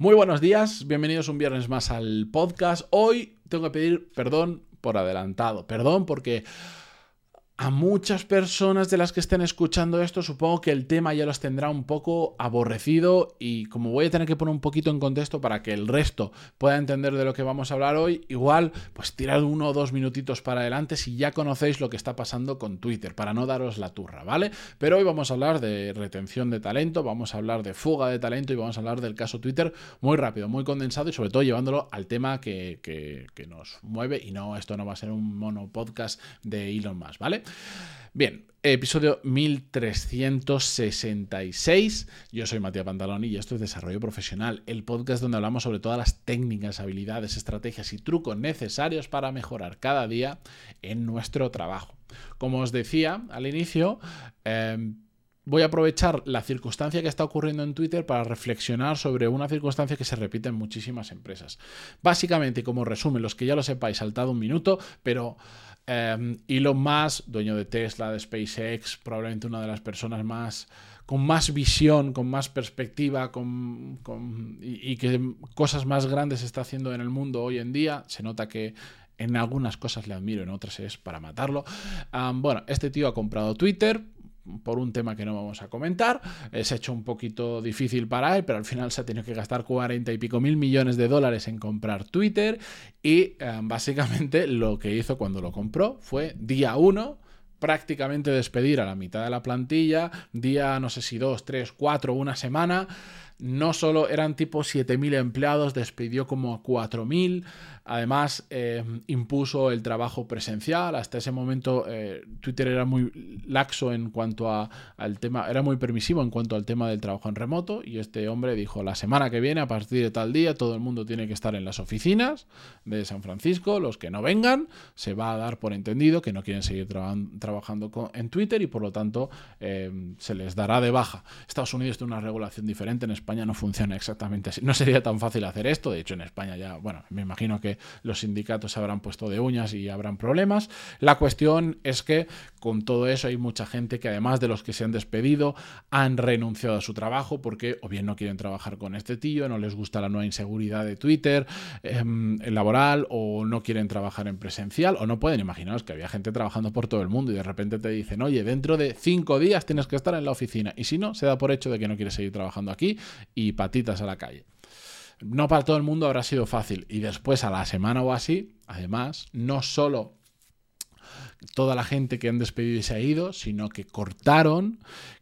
Muy 0.00 0.14
buenos 0.14 0.40
días, 0.40 0.86
bienvenidos 0.86 1.28
un 1.28 1.36
viernes 1.36 1.68
más 1.68 1.90
al 1.90 2.26
podcast. 2.32 2.86
Hoy 2.88 3.36
tengo 3.50 3.64
que 3.64 3.70
pedir 3.70 4.10
perdón 4.14 4.62
por 4.80 4.96
adelantado, 4.96 5.66
perdón 5.66 6.06
porque 6.06 6.42
a 7.60 7.68
muchas 7.68 8.24
personas 8.24 8.88
de 8.88 8.96
las 8.96 9.12
que 9.12 9.20
estén 9.20 9.42
escuchando 9.42 10.00
esto, 10.00 10.22
supongo 10.22 10.62
que 10.62 10.70
el 10.70 10.86
tema 10.86 11.12
ya 11.12 11.26
los 11.26 11.40
tendrá 11.40 11.68
un 11.68 11.84
poco 11.84 12.34
aborrecido 12.38 13.36
y 13.38 13.66
como 13.66 13.90
voy 13.90 14.06
a 14.06 14.10
tener 14.10 14.26
que 14.26 14.34
poner 14.34 14.54
un 14.54 14.62
poquito 14.62 14.88
en 14.88 14.98
contexto 14.98 15.42
para 15.42 15.62
que 15.62 15.74
el 15.74 15.86
resto 15.86 16.32
pueda 16.56 16.78
entender 16.78 17.14
de 17.14 17.26
lo 17.26 17.34
que 17.34 17.42
vamos 17.42 17.70
a 17.70 17.74
hablar 17.74 17.96
hoy, 17.96 18.24
igual 18.28 18.72
pues 18.94 19.14
tirad 19.14 19.42
uno 19.42 19.68
o 19.68 19.72
dos 19.74 19.92
minutitos 19.92 20.40
para 20.40 20.62
adelante 20.62 20.96
si 20.96 21.16
ya 21.16 21.32
conocéis 21.32 21.82
lo 21.82 21.90
que 21.90 21.98
está 21.98 22.16
pasando 22.16 22.58
con 22.58 22.78
Twitter, 22.78 23.14
para 23.14 23.34
no 23.34 23.44
daros 23.44 23.76
la 23.76 23.90
turra, 23.90 24.24
¿vale? 24.24 24.52
Pero 24.78 24.96
hoy 24.96 25.04
vamos 25.04 25.30
a 25.30 25.34
hablar 25.34 25.60
de 25.60 25.92
retención 25.92 26.48
de 26.48 26.60
talento, 26.60 27.02
vamos 27.02 27.34
a 27.34 27.38
hablar 27.38 27.62
de 27.62 27.74
fuga 27.74 28.08
de 28.08 28.18
talento 28.18 28.54
y 28.54 28.56
vamos 28.56 28.78
a 28.78 28.80
hablar 28.80 29.02
del 29.02 29.14
caso 29.14 29.38
Twitter 29.38 29.70
muy 30.00 30.16
rápido, 30.16 30.48
muy 30.48 30.64
condensado 30.64 31.10
y 31.10 31.12
sobre 31.12 31.28
todo 31.28 31.42
llevándolo 31.42 31.88
al 31.92 32.06
tema 32.06 32.40
que, 32.40 33.28
nos 33.46 33.80
mueve 33.82 34.18
y 34.24 34.30
no, 34.30 34.56
esto 34.56 34.78
no 34.78 34.86
va 34.86 34.94
a 34.94 34.96
ser 34.96 35.10
un 35.10 35.36
mono 35.36 35.68
podcast 35.70 36.18
de 36.42 36.70
Elon 36.70 36.96
Musk, 36.96 37.18
¿vale? 37.18 37.42
Bien, 38.12 38.44
episodio 38.62 39.20
1366. 39.22 42.08
Yo 42.32 42.46
soy 42.46 42.60
Matías 42.60 42.84
Pantaloni 42.84 43.28
y 43.28 43.36
esto 43.36 43.54
es 43.54 43.60
Desarrollo 43.60 44.00
Profesional, 44.00 44.62
el 44.66 44.84
podcast 44.84 45.22
donde 45.22 45.36
hablamos 45.36 45.62
sobre 45.62 45.80
todas 45.80 45.96
las 45.96 46.20
técnicas, 46.24 46.80
habilidades, 46.80 47.36
estrategias 47.36 47.92
y 47.92 47.98
trucos 47.98 48.36
necesarios 48.36 49.08
para 49.08 49.32
mejorar 49.32 49.78
cada 49.78 50.08
día 50.08 50.40
en 50.82 51.06
nuestro 51.06 51.50
trabajo. 51.50 51.94
Como 52.38 52.60
os 52.60 52.72
decía 52.72 53.22
al 53.30 53.46
inicio, 53.46 54.00
eh, 54.44 54.92
voy 55.50 55.62
a 55.62 55.66
aprovechar 55.66 56.22
la 56.24 56.42
circunstancia 56.42 57.02
que 57.02 57.08
está 57.08 57.24
ocurriendo 57.24 57.62
en 57.62 57.74
Twitter 57.74 58.06
para 58.06 58.24
reflexionar 58.24 58.96
sobre 58.96 59.28
una 59.28 59.48
circunstancia 59.48 59.96
que 59.96 60.04
se 60.04 60.16
repite 60.16 60.48
en 60.48 60.54
muchísimas 60.54 61.10
empresas. 61.10 61.58
Básicamente, 62.02 62.62
como 62.62 62.84
resumen, 62.84 63.22
los 63.22 63.34
que 63.34 63.46
ya 63.46 63.56
lo 63.56 63.62
sepáis, 63.62 63.98
saltado 63.98 64.30
un 64.30 64.38
minuto, 64.38 64.78
pero 65.02 65.36
Um, 65.90 66.36
Elon 66.46 66.76
Musk, 66.76 67.24
dueño 67.26 67.56
de 67.56 67.64
Tesla, 67.64 68.12
de 68.12 68.20
SpaceX, 68.20 68.96
probablemente 69.02 69.48
una 69.48 69.60
de 69.60 69.66
las 69.66 69.80
personas 69.80 70.24
más 70.24 70.68
con 71.04 71.26
más 71.26 71.52
visión, 71.52 72.12
con 72.12 72.28
más 72.28 72.48
perspectiva, 72.48 73.32
con, 73.32 73.98
y, 74.62 74.96
que 74.96 75.34
cosas 75.56 75.86
más 75.86 76.06
grandes 76.06 76.44
está 76.44 76.60
haciendo 76.60 76.94
en 76.94 77.00
el 77.00 77.08
mundo 77.08 77.42
hoy 77.42 77.58
en 77.58 77.72
día. 77.72 78.04
Se 78.06 78.22
nota 78.22 78.46
que 78.46 78.74
en 79.18 79.36
algunas 79.36 79.76
cosas 79.76 80.06
le 80.06 80.14
admiro, 80.14 80.44
en 80.44 80.50
otras 80.50 80.78
es 80.78 80.96
para 80.96 81.18
matarlo. 81.18 81.64
Bueno, 82.34 82.62
este 82.68 82.90
tío 82.90 83.08
ha 83.08 83.14
comprado 83.14 83.56
Twitter, 83.56 84.04
por 84.62 84.78
un 84.78 84.92
tema 84.92 85.16
que 85.16 85.24
no 85.24 85.34
vamos 85.34 85.62
a 85.62 85.68
comentar. 85.68 86.20
Es 86.52 86.72
hecho 86.72 86.92
un 86.92 87.04
poquito 87.04 87.62
difícil 87.62 88.08
para 88.08 88.36
él, 88.36 88.44
pero 88.44 88.58
al 88.58 88.64
final 88.64 88.90
se 88.90 89.00
ha 89.00 89.04
tenido 89.04 89.24
que 89.24 89.34
gastar 89.34 89.64
40 89.64 90.12
y 90.12 90.18
pico 90.18 90.40
mil 90.40 90.56
millones 90.56 90.96
de 90.96 91.08
dólares 91.08 91.48
en 91.48 91.58
comprar 91.58 92.04
Twitter 92.04 92.58
y 93.02 93.36
eh, 93.38 93.60
básicamente 93.62 94.46
lo 94.46 94.78
que 94.78 94.94
hizo 94.94 95.18
cuando 95.18 95.40
lo 95.40 95.52
compró 95.52 95.98
fue 96.00 96.34
día 96.38 96.76
1 96.76 97.18
prácticamente 97.60 98.30
despedir 98.30 98.80
a 98.80 98.86
la 98.86 98.96
mitad 98.96 99.22
de 99.22 99.30
la 99.30 99.42
plantilla, 99.42 100.10
día 100.32 100.80
no 100.80 100.88
sé 100.88 101.02
si 101.02 101.18
dos, 101.18 101.44
tres, 101.44 101.72
cuatro, 101.72 102.14
una 102.14 102.34
semana. 102.34 102.88
No 103.40 103.72
solo 103.72 104.08
eran 104.08 104.36
tipo 104.36 104.60
7.000 104.60 105.14
empleados, 105.14 105.74
despidió 105.74 106.26
como 106.26 106.54
a 106.54 106.62
4.000. 106.62 107.44
Además, 107.84 108.46
eh, 108.50 108.84
impuso 109.06 109.70
el 109.70 109.82
trabajo 109.82 110.28
presencial. 110.28 110.94
Hasta 110.94 111.18
ese 111.18 111.32
momento 111.32 111.86
eh, 111.88 112.22
Twitter 112.40 112.68
era 112.68 112.84
muy 112.84 113.42
laxo 113.46 113.92
en 113.92 114.10
cuanto 114.10 114.50
a, 114.50 114.70
al 114.96 115.18
tema, 115.18 115.50
era 115.50 115.62
muy 115.62 115.76
permisivo 115.76 116.22
en 116.22 116.30
cuanto 116.30 116.54
al 116.54 116.64
tema 116.64 116.88
del 116.88 117.00
trabajo 117.00 117.28
en 117.28 117.34
remoto. 117.34 117.80
Y 117.84 117.98
este 117.98 118.28
hombre 118.28 118.54
dijo, 118.54 118.82
la 118.82 118.94
semana 118.94 119.30
que 119.30 119.40
viene, 119.40 119.60
a 119.60 119.66
partir 119.66 120.02
de 120.02 120.10
tal 120.10 120.32
día, 120.32 120.54
todo 120.54 120.74
el 120.74 120.80
mundo 120.80 121.06
tiene 121.06 121.26
que 121.26 121.32
estar 121.32 121.54
en 121.54 121.64
las 121.64 121.80
oficinas 121.80 122.46
de 122.84 123.04
San 123.04 123.22
Francisco. 123.22 123.80
Los 123.80 123.98
que 123.98 124.10
no 124.10 124.22
vengan, 124.22 124.68
se 124.94 125.14
va 125.14 125.32
a 125.32 125.36
dar 125.36 125.58
por 125.58 125.72
entendido 125.72 126.22
que 126.22 126.32
no 126.32 126.42
quieren 126.42 126.62
seguir 126.62 126.86
traba 126.86 127.16
trabajando 127.38 128.10
en 128.14 128.28
Twitter 128.28 128.60
y 128.62 128.66
por 128.66 128.82
lo 128.82 128.92
tanto 128.92 129.30
eh, 129.58 130.14
se 130.18 130.34
les 130.34 130.54
dará 130.54 130.80
de 130.80 130.90
baja. 130.90 131.24
Estados 131.48 131.74
Unidos 131.74 131.98
tiene 131.98 132.12
una 132.12 132.20
regulación 132.20 132.66
diferente. 132.66 133.04
En 133.04 133.10
España 133.10 133.29
no 133.46 133.54
funciona 133.54 133.96
exactamente 133.96 134.50
así. 134.50 134.60
No 134.62 134.74
sería 134.74 135.02
tan 135.02 135.18
fácil 135.18 135.44
hacer 135.44 135.66
esto. 135.66 135.90
De 135.90 136.00
hecho, 136.00 136.14
en 136.14 136.20
España 136.20 136.56
ya, 136.56 136.76
bueno, 136.76 137.04
me 137.10 137.22
imagino 137.22 137.60
que 137.60 137.78
los 138.02 138.20
sindicatos 138.20 138.72
se 138.72 138.80
habrán 138.80 139.00
puesto 139.00 139.28
de 139.28 139.40
uñas 139.40 139.74
y 139.74 139.88
habrán 139.88 140.16
problemas. 140.16 140.70
La 140.98 141.16
cuestión 141.18 141.78
es 141.84 142.02
que 142.02 142.26
con 142.60 142.82
todo 142.82 143.08
eso 143.08 143.28
hay 143.28 143.36
mucha 143.36 143.66
gente 143.66 144.00
que 144.00 144.08
además 144.08 144.40
de 144.40 144.48
los 144.48 144.62
que 144.62 144.72
se 144.72 144.84
han 144.84 144.92
despedido 144.92 145.54
han 145.90 146.16
renunciado 146.16 146.76
a 146.76 146.80
su 146.80 146.94
trabajo 146.94 147.40
porque 147.40 147.78
o 147.82 147.88
bien 147.88 148.06
no 148.06 148.16
quieren 148.16 148.36
trabajar 148.36 148.78
con 148.78 148.94
este 148.94 149.16
tío, 149.16 149.48
no 149.48 149.58
les 149.58 149.74
gusta 149.74 150.00
la 150.00 150.08
nueva 150.08 150.26
inseguridad 150.26 150.84
de 150.84 150.96
Twitter 150.96 151.46
eh, 151.82 152.02
laboral 152.50 153.06
o 153.10 153.44
no 153.44 153.62
quieren 153.62 153.88
trabajar 153.88 154.28
en 154.28 154.38
presencial 154.38 154.96
o 154.98 155.06
no 155.06 155.18
pueden. 155.18 155.40
Imaginaos 155.40 155.82
que 155.82 155.92
había 155.92 156.08
gente 156.08 156.32
trabajando 156.32 156.72
por 156.72 156.86
todo 156.86 157.02
el 157.02 157.08
mundo 157.08 157.32
y 157.32 157.34
de 157.34 157.42
repente 157.42 157.78
te 157.78 157.88
dicen, 157.88 158.22
oye, 158.22 158.44
dentro 158.44 158.76
de 158.76 158.94
cinco 158.94 159.38
días 159.38 159.66
tienes 159.66 159.86
que 159.86 159.96
estar 159.96 160.14
en 160.14 160.24
la 160.24 160.30
oficina 160.30 160.74
y 160.76 160.84
si 160.84 160.98
no, 160.98 161.14
se 161.14 161.26
da 161.26 161.38
por 161.38 161.50
hecho 161.50 161.70
de 161.70 161.78
que 161.78 161.88
no 161.88 161.96
quieres 161.96 162.14
seguir 162.14 162.32
trabajando 162.32 162.70
aquí 162.70 162.98
y 163.34 163.52
patitas 163.52 164.00
a 164.00 164.06
la 164.06 164.16
calle 164.16 164.46
no 165.20 165.48
para 165.48 165.64
todo 165.64 165.76
el 165.76 165.82
mundo 165.82 166.06
habrá 166.06 166.22
sido 166.22 166.46
fácil. 166.46 166.86
Y 166.88 167.00
después, 167.00 167.44
a 167.44 167.50
la 167.50 167.66
semana 167.66 168.02
o 168.02 168.12
así, 168.12 168.56
además, 168.66 169.26
no 169.32 169.62
solo 169.62 170.14
toda 171.54 171.74
la 171.74 171.84
gente 171.84 172.18
que 172.18 172.28
han 172.28 172.38
despedido 172.38 172.78
y 172.78 172.82
se 172.82 172.94
ha 172.94 173.00
ido, 173.00 173.32
sino 173.32 173.68
que 173.68 173.84
cortaron, 173.84 174.78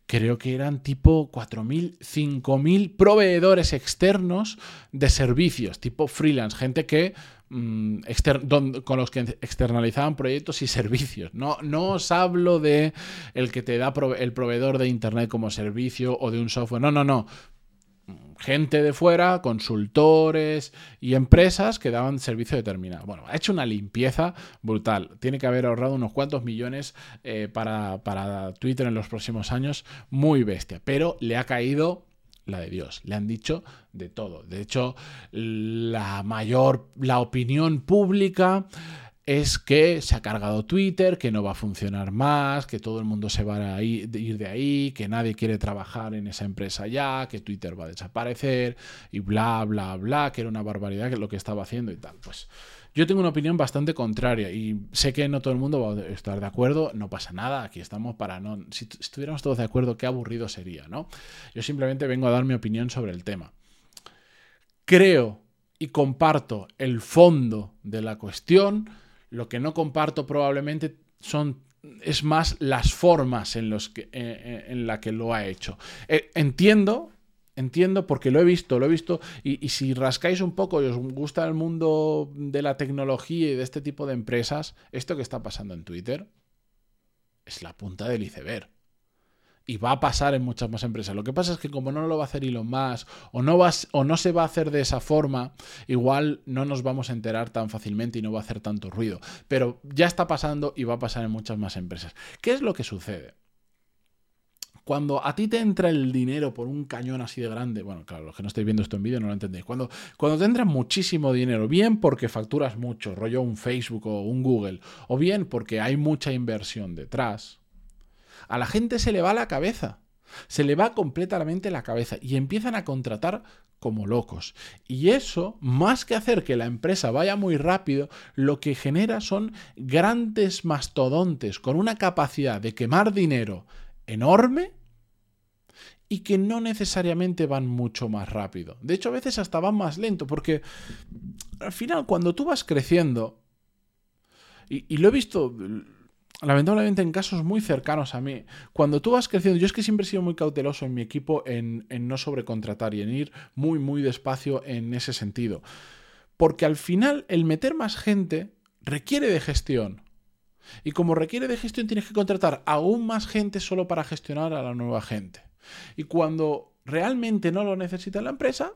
creo 0.07 0.39
que 0.39 0.55
eran 0.55 0.83
tipo 0.83 1.31
4.000, 1.31 1.99
5.000 1.99 2.97
proveedores 2.97 3.73
externos 3.73 4.59
de 4.93 5.09
servicios, 5.11 5.81
tipo 5.81 6.09
freelance, 6.09 6.57
gente 6.57 6.87
que 6.87 7.15
mm, 7.51 8.01
con 8.85 8.99
los 8.99 9.11
que 9.11 9.21
externalizaban 9.21 10.17
proyectos 10.17 10.63
y 10.63 10.67
servicios. 10.67 11.33
No, 11.35 11.59
no 11.63 11.91
os 11.91 12.11
hablo 12.11 12.59
de 12.59 12.93
el 13.35 13.53
que 13.53 13.63
te 13.63 13.79
da 13.79 13.93
el 14.19 14.33
proveedor 14.33 14.79
de 14.79 14.89
internet 14.89 15.29
como 15.29 15.51
servicio 15.51 16.19
o 16.19 16.31
de 16.31 16.41
un 16.41 16.49
software. 16.49 16.83
No, 16.83 16.91
no, 16.91 17.05
no 17.05 17.27
gente 18.39 18.83
de 18.83 18.93
fuera, 18.93 19.43
consultores 19.43 20.73
y 21.01 21.15
empresas 21.15 21.79
que 21.79 21.91
daban 21.91 22.19
servicio 22.19 22.57
determinado. 22.57 23.05
Bueno, 23.07 23.25
ha 23.27 23.37
hecho 23.37 23.53
una 23.53 23.67
limpieza 23.67 24.35
brutal. 24.63 25.17
Tiene 25.21 25.39
que 25.39 25.47
haber 25.47 25.67
ahorrado 25.67 25.95
unos 25.95 26.13
cuantos 26.13 26.45
millones 26.45 26.95
eh, 27.25 27.49
para, 27.53 28.03
para 28.05 28.55
Twitter 28.55 28.87
en 28.87 28.95
los 28.95 29.09
próximos 29.09 29.53
años. 29.53 29.85
Muy 30.11 30.45
bestia. 30.45 30.81
Pero 30.85 31.17
le 31.21 31.37
ha 31.37 31.45
caído 31.45 32.07
la 32.49 32.61
de 32.61 32.71
Dios. 32.71 33.01
Le 33.05 33.15
han 33.15 33.27
dicho 33.27 33.63
de 33.93 34.09
todo. 34.09 34.43
De 34.43 34.61
hecho, 34.61 34.97
la 35.33 36.23
mayor, 36.23 36.89
la 36.97 37.21
opinión 37.21 37.81
pública 37.81 38.67
es 39.29 39.59
que 39.59 40.01
se 40.01 40.15
ha 40.15 40.23
cargado 40.23 40.65
Twitter, 40.65 41.19
que 41.19 41.31
no 41.31 41.43
va 41.43 41.51
a 41.51 41.55
funcionar 41.55 42.13
más, 42.13 42.67
que 42.67 42.79
todo 42.79 42.99
el 42.99 43.05
mundo 43.05 43.29
se 43.29 43.45
va 43.45 43.77
a 43.77 43.83
ir 43.83 44.09
de 44.09 44.47
ahí, 44.47 44.91
que 44.93 45.07
nadie 45.07 45.35
quiere 45.35 45.59
trabajar 45.59 46.15
en 46.15 46.29
esa 46.29 46.47
empresa 46.47 46.87
ya, 46.87 47.29
que 47.31 47.41
Twitter 47.41 47.79
va 47.79 47.85
a 47.85 47.89
desaparecer 47.89 48.79
y 49.13 49.19
bla, 49.19 49.63
bla, 49.67 49.95
bla, 49.99 50.33
que 50.33 50.41
era 50.41 50.49
una 50.49 50.63
barbaridad 50.63 51.13
lo 51.13 51.29
que 51.29 51.37
estaba 51.37 51.63
haciendo 51.63 51.93
y 51.93 51.99
tal. 51.99 52.17
Pues 52.23 52.49
yo 52.95 53.07
tengo 53.07 53.21
una 53.21 53.29
opinión 53.29 53.59
bastante 53.59 53.93
contraria 53.93 54.51
y 54.51 54.81
sé 54.93 55.13
que 55.13 55.29
no 55.29 55.43
todo 55.43 55.53
el 55.53 55.61
mundo 55.61 55.83
va 55.83 56.03
a 56.03 56.07
estar 56.07 56.41
de 56.41 56.47
acuerdo, 56.47 56.91
no 56.95 57.11
pasa 57.11 57.35
nada, 57.35 57.65
aquí 57.65 57.81
estamos 57.81 58.17
para 58.17 58.41
no... 58.41 58.65
Si 58.71 58.89
estuviéramos 58.99 59.43
todos 59.43 59.59
de 59.59 59.65
acuerdo, 59.65 59.99
qué 59.99 60.07
aburrido 60.07 60.49
sería, 60.49 60.89
¿no? 60.89 61.07
Yo 61.55 61.63
simplemente 61.63 62.07
vengo 62.07 62.29
a 62.29 62.31
dar 62.31 62.47
mi 62.47 62.55
opinión 62.55 62.89
sobre 62.89 63.13
el 63.13 63.25
tema. 63.25 63.53
Creo 64.87 65.43
y 65.79 65.89
comparto 65.89 66.67
el 66.79 67.03
fondo 67.03 67.75
de 67.83 68.01
la 68.01 68.17
cuestión, 68.17 68.89
lo 69.31 69.49
que 69.49 69.61
no 69.61 69.75
comparto 69.75 70.27
probablemente 70.27 70.97
son 71.21 71.63
es 72.03 72.25
más 72.25 72.57
las 72.59 72.93
formas 72.93 73.57
en, 73.57 73.71
los 73.71 73.89
que, 73.89 74.03
eh, 74.03 74.09
eh 74.13 74.65
en 74.69 74.87
la 74.87 75.01
que 75.01 75.13
lo 75.13 75.33
ha 75.33 75.47
hecho. 75.47 75.79
Eh, 76.09 76.31
entiendo, 76.35 77.13
entiendo 77.57 78.07
porque 78.07 78.31
lo 78.31 78.41
he 78.41 78.45
visto, 78.45 78.79
lo 78.79 78.87
he 78.87 78.89
visto, 78.89 79.21
y, 79.43 79.65
y, 79.65 79.69
si 79.69 79.95
rascáis 79.95 80.41
un 80.41 80.55
poco 80.55 80.83
y 80.83 80.87
os 80.87 80.97
gusta 80.97 81.47
el 81.47 81.55
mundo 81.55 82.33
de 82.35 82.63
la 82.63 82.77
tecnología 82.77 83.51
y 83.51 83.55
de 83.55 83.63
este 83.63 83.81
tipo 83.81 84.07
de 84.07 84.15
empresas, 84.15 84.75
esto 84.93 85.17
que 85.17 85.23
está 85.23 85.43
pasando 85.43 85.75
en 85.75 85.85
Twitter 85.85 86.29
es 87.45 87.63
la 87.63 87.77
punta 87.77 88.09
del 88.09 88.25
iceberg 88.25 88.69
y 89.69 89.77
va 89.77 89.93
a 89.93 90.01
pasar 90.01 90.35
en 90.35 90.43
muchas 90.43 90.71
más 90.71 90.83
empresas. 90.83 91.15
Lo 91.15 91.23
que 91.23 91.35
pasa 91.35 91.53
es 91.53 91.59
que 91.59 91.69
como 91.69 91.93
no 91.93 92.07
lo 92.09 92.17
va 92.17 92.25
a 92.25 92.27
hacer 92.27 92.43
Elon 92.43 92.67
Musk 92.67 93.07
o 93.33 93.43
no, 93.43 93.59
o 93.93 94.05
no 94.05 94.17
se 94.17 94.33
va 94.33 94.43
a 94.43 94.47
hacer 94.47 94.71
de 94.71 94.81
esa 94.81 94.99
forma, 94.99 95.53
igual 95.87 96.41
no 96.47 96.65
nos 96.65 96.83
vamos 96.83 97.11
a 97.11 97.13
enterar 97.13 97.51
tan 97.51 97.69
fácilmente 97.69 98.19
y 98.19 98.23
no 98.23 98.33
va 98.33 98.41
a 98.41 98.43
hacer 98.43 98.61
tanto 98.61 98.89
ruido. 98.89 99.21
Pero 99.47 99.79
ya 99.83 100.07
está 100.07 100.27
pasando 100.27 100.73
y 100.75 100.85
va 100.85 100.95
a 100.95 100.99
pasar 100.99 101.23
en 101.23 101.31
muchas 101.31 101.59
más 101.59 101.77
empresas. 101.77 102.15
¿Qué 102.41 102.53
es 102.53 102.63
lo 102.63 102.73
que 102.73 102.83
sucede? 102.83 103.35
Cuando 104.85 105.23
a 105.23 105.35
ti 105.35 105.49
te 105.49 105.59
entra 105.59 105.91
el 105.91 106.13
dinero 106.13 106.55
por 106.55 106.67
un 106.67 106.87
cañón 106.87 107.21
así 107.21 107.43
de 107.43 107.51
grande, 107.51 107.83
bueno, 107.83 108.07
claro, 108.07 108.25
los 108.25 108.35
que 108.35 108.43
no 108.43 108.49
estáis 108.49 108.65
viendo 108.65 108.83
esto 108.83 108.97
en 108.97 109.03
vídeo 109.03 109.21
no 109.21 109.27
lo 109.27 109.35
entendéis. 109.35 109.67
Cuando, 109.67 109.91
cuando 110.17 110.39
te 110.39 110.47
entra 110.47 110.65
muchísimo 110.65 111.35
dinero, 111.35 111.69
bien 111.69 112.01
porque 112.01 112.31
facturas 112.31 112.79
mucho, 112.79 113.15
rollo 113.15 113.43
un 113.43 113.59
Facebook 113.59 114.07
o 114.07 114.23
un 114.23 114.43
Google, 114.43 114.81
o 115.09 115.19
bien 115.19 115.45
porque 115.45 115.83
hay 115.83 115.99
mucha 115.99 116.33
inversión 116.33 116.95
detrás, 116.95 117.61
a 118.49 118.59
la 118.59 118.67
gente 118.67 118.99
se 118.99 119.13
le 119.13 119.23
va 119.23 119.35
la 119.35 119.49
cabeza. 119.49 120.01
Se 120.47 120.63
le 120.65 120.75
va 120.75 120.93
completamente 120.93 121.71
la 121.71 121.83
cabeza 121.83 122.17
y 122.21 122.37
empiezan 122.37 122.75
a 122.75 122.85
contratar 122.85 123.45
como 123.79 124.07
locos. 124.07 124.55
Y 124.87 125.11
eso, 125.11 125.57
más 125.61 126.05
que 126.05 126.15
hacer 126.15 126.45
que 126.45 126.57
la 126.57 126.67
empresa 126.67 127.11
vaya 127.11 127.37
muy 127.37 127.57
rápido, 127.57 128.09
lo 128.35 128.61
que 128.61 128.75
genera 128.75 129.21
son 129.21 129.53
grandes 129.77 130.65
mastodontes 130.65 131.61
con 131.61 131.77
una 131.77 131.97
capacidad 131.97 132.61
de 132.61 132.75
quemar 132.75 133.13
dinero 133.13 133.67
enorme 134.07 134.73
y 136.09 136.21
que 136.21 136.39
no 136.39 136.61
necesariamente 136.61 137.47
van 137.47 137.67
mucho 137.67 138.09
más 138.09 138.29
rápido. 138.31 138.79
De 138.81 138.95
hecho, 138.95 139.11
a 139.11 139.13
veces 139.13 139.39
hasta 139.39 139.61
van 139.61 139.75
más 139.75 139.99
lento, 139.99 140.27
porque 140.27 140.63
al 141.61 141.73
final, 141.73 142.07
cuando 142.07 142.35
tú 142.35 142.47
vas 142.47 142.65
creciendo, 142.65 143.43
y, 144.71 144.97
lo 144.99 145.09
he 145.09 145.13
visto 145.13 145.55
lamentablemente 146.41 147.03
en 147.03 147.13
casos 147.13 147.45
muy 147.45 147.61
cercanos 147.61 148.15
a 148.15 148.21
mí, 148.21 148.45
cuando 148.73 149.03
tú 149.03 149.13
vas 149.13 149.29
creciendo, 149.29 149.59
yo 149.59 149.67
es 149.67 149.73
que 149.73 149.83
siempre 149.83 150.05
he 150.05 150.09
sido 150.09 150.23
muy 150.23 150.35
cauteloso 150.35 150.87
en 150.87 150.95
mi 150.95 151.03
equipo 151.03 151.43
en, 151.47 151.87
en 151.89 152.09
no 152.09 152.17
sobrecontratar 152.17 152.95
y 152.95 153.03
en 153.03 153.11
ir 153.11 153.33
muy, 153.55 153.79
muy 153.79 154.03
despacio 154.03 154.63
en 154.65 154.95
ese 154.95 155.13
sentido. 155.13 155.63
Porque 156.37 156.65
al 156.65 156.77
final 156.77 157.25
el 157.29 157.45
meter 157.45 157.75
más 157.75 157.97
gente 157.97 158.55
requiere 158.81 159.29
de 159.29 159.41
gestión. 159.41 160.03
Y 160.85 160.93
como 160.93 161.15
requiere 161.15 161.49
de 161.49 161.57
gestión, 161.57 161.87
tienes 161.87 162.07
que 162.07 162.15
contratar 162.15 162.63
aún 162.67 163.07
más 163.07 163.27
gente 163.27 163.59
solo 163.59 163.89
para 163.89 164.05
gestionar 164.05 164.53
a 164.53 164.63
la 164.63 164.75
nueva 164.75 165.01
gente. 165.01 165.43
Y 165.97 166.05
cuando 166.05 166.75
realmente 166.85 167.53
no 167.53 167.65
lo 167.65 167.77
necesita 167.77 168.23
la 168.23 168.31
empresa, 168.31 168.75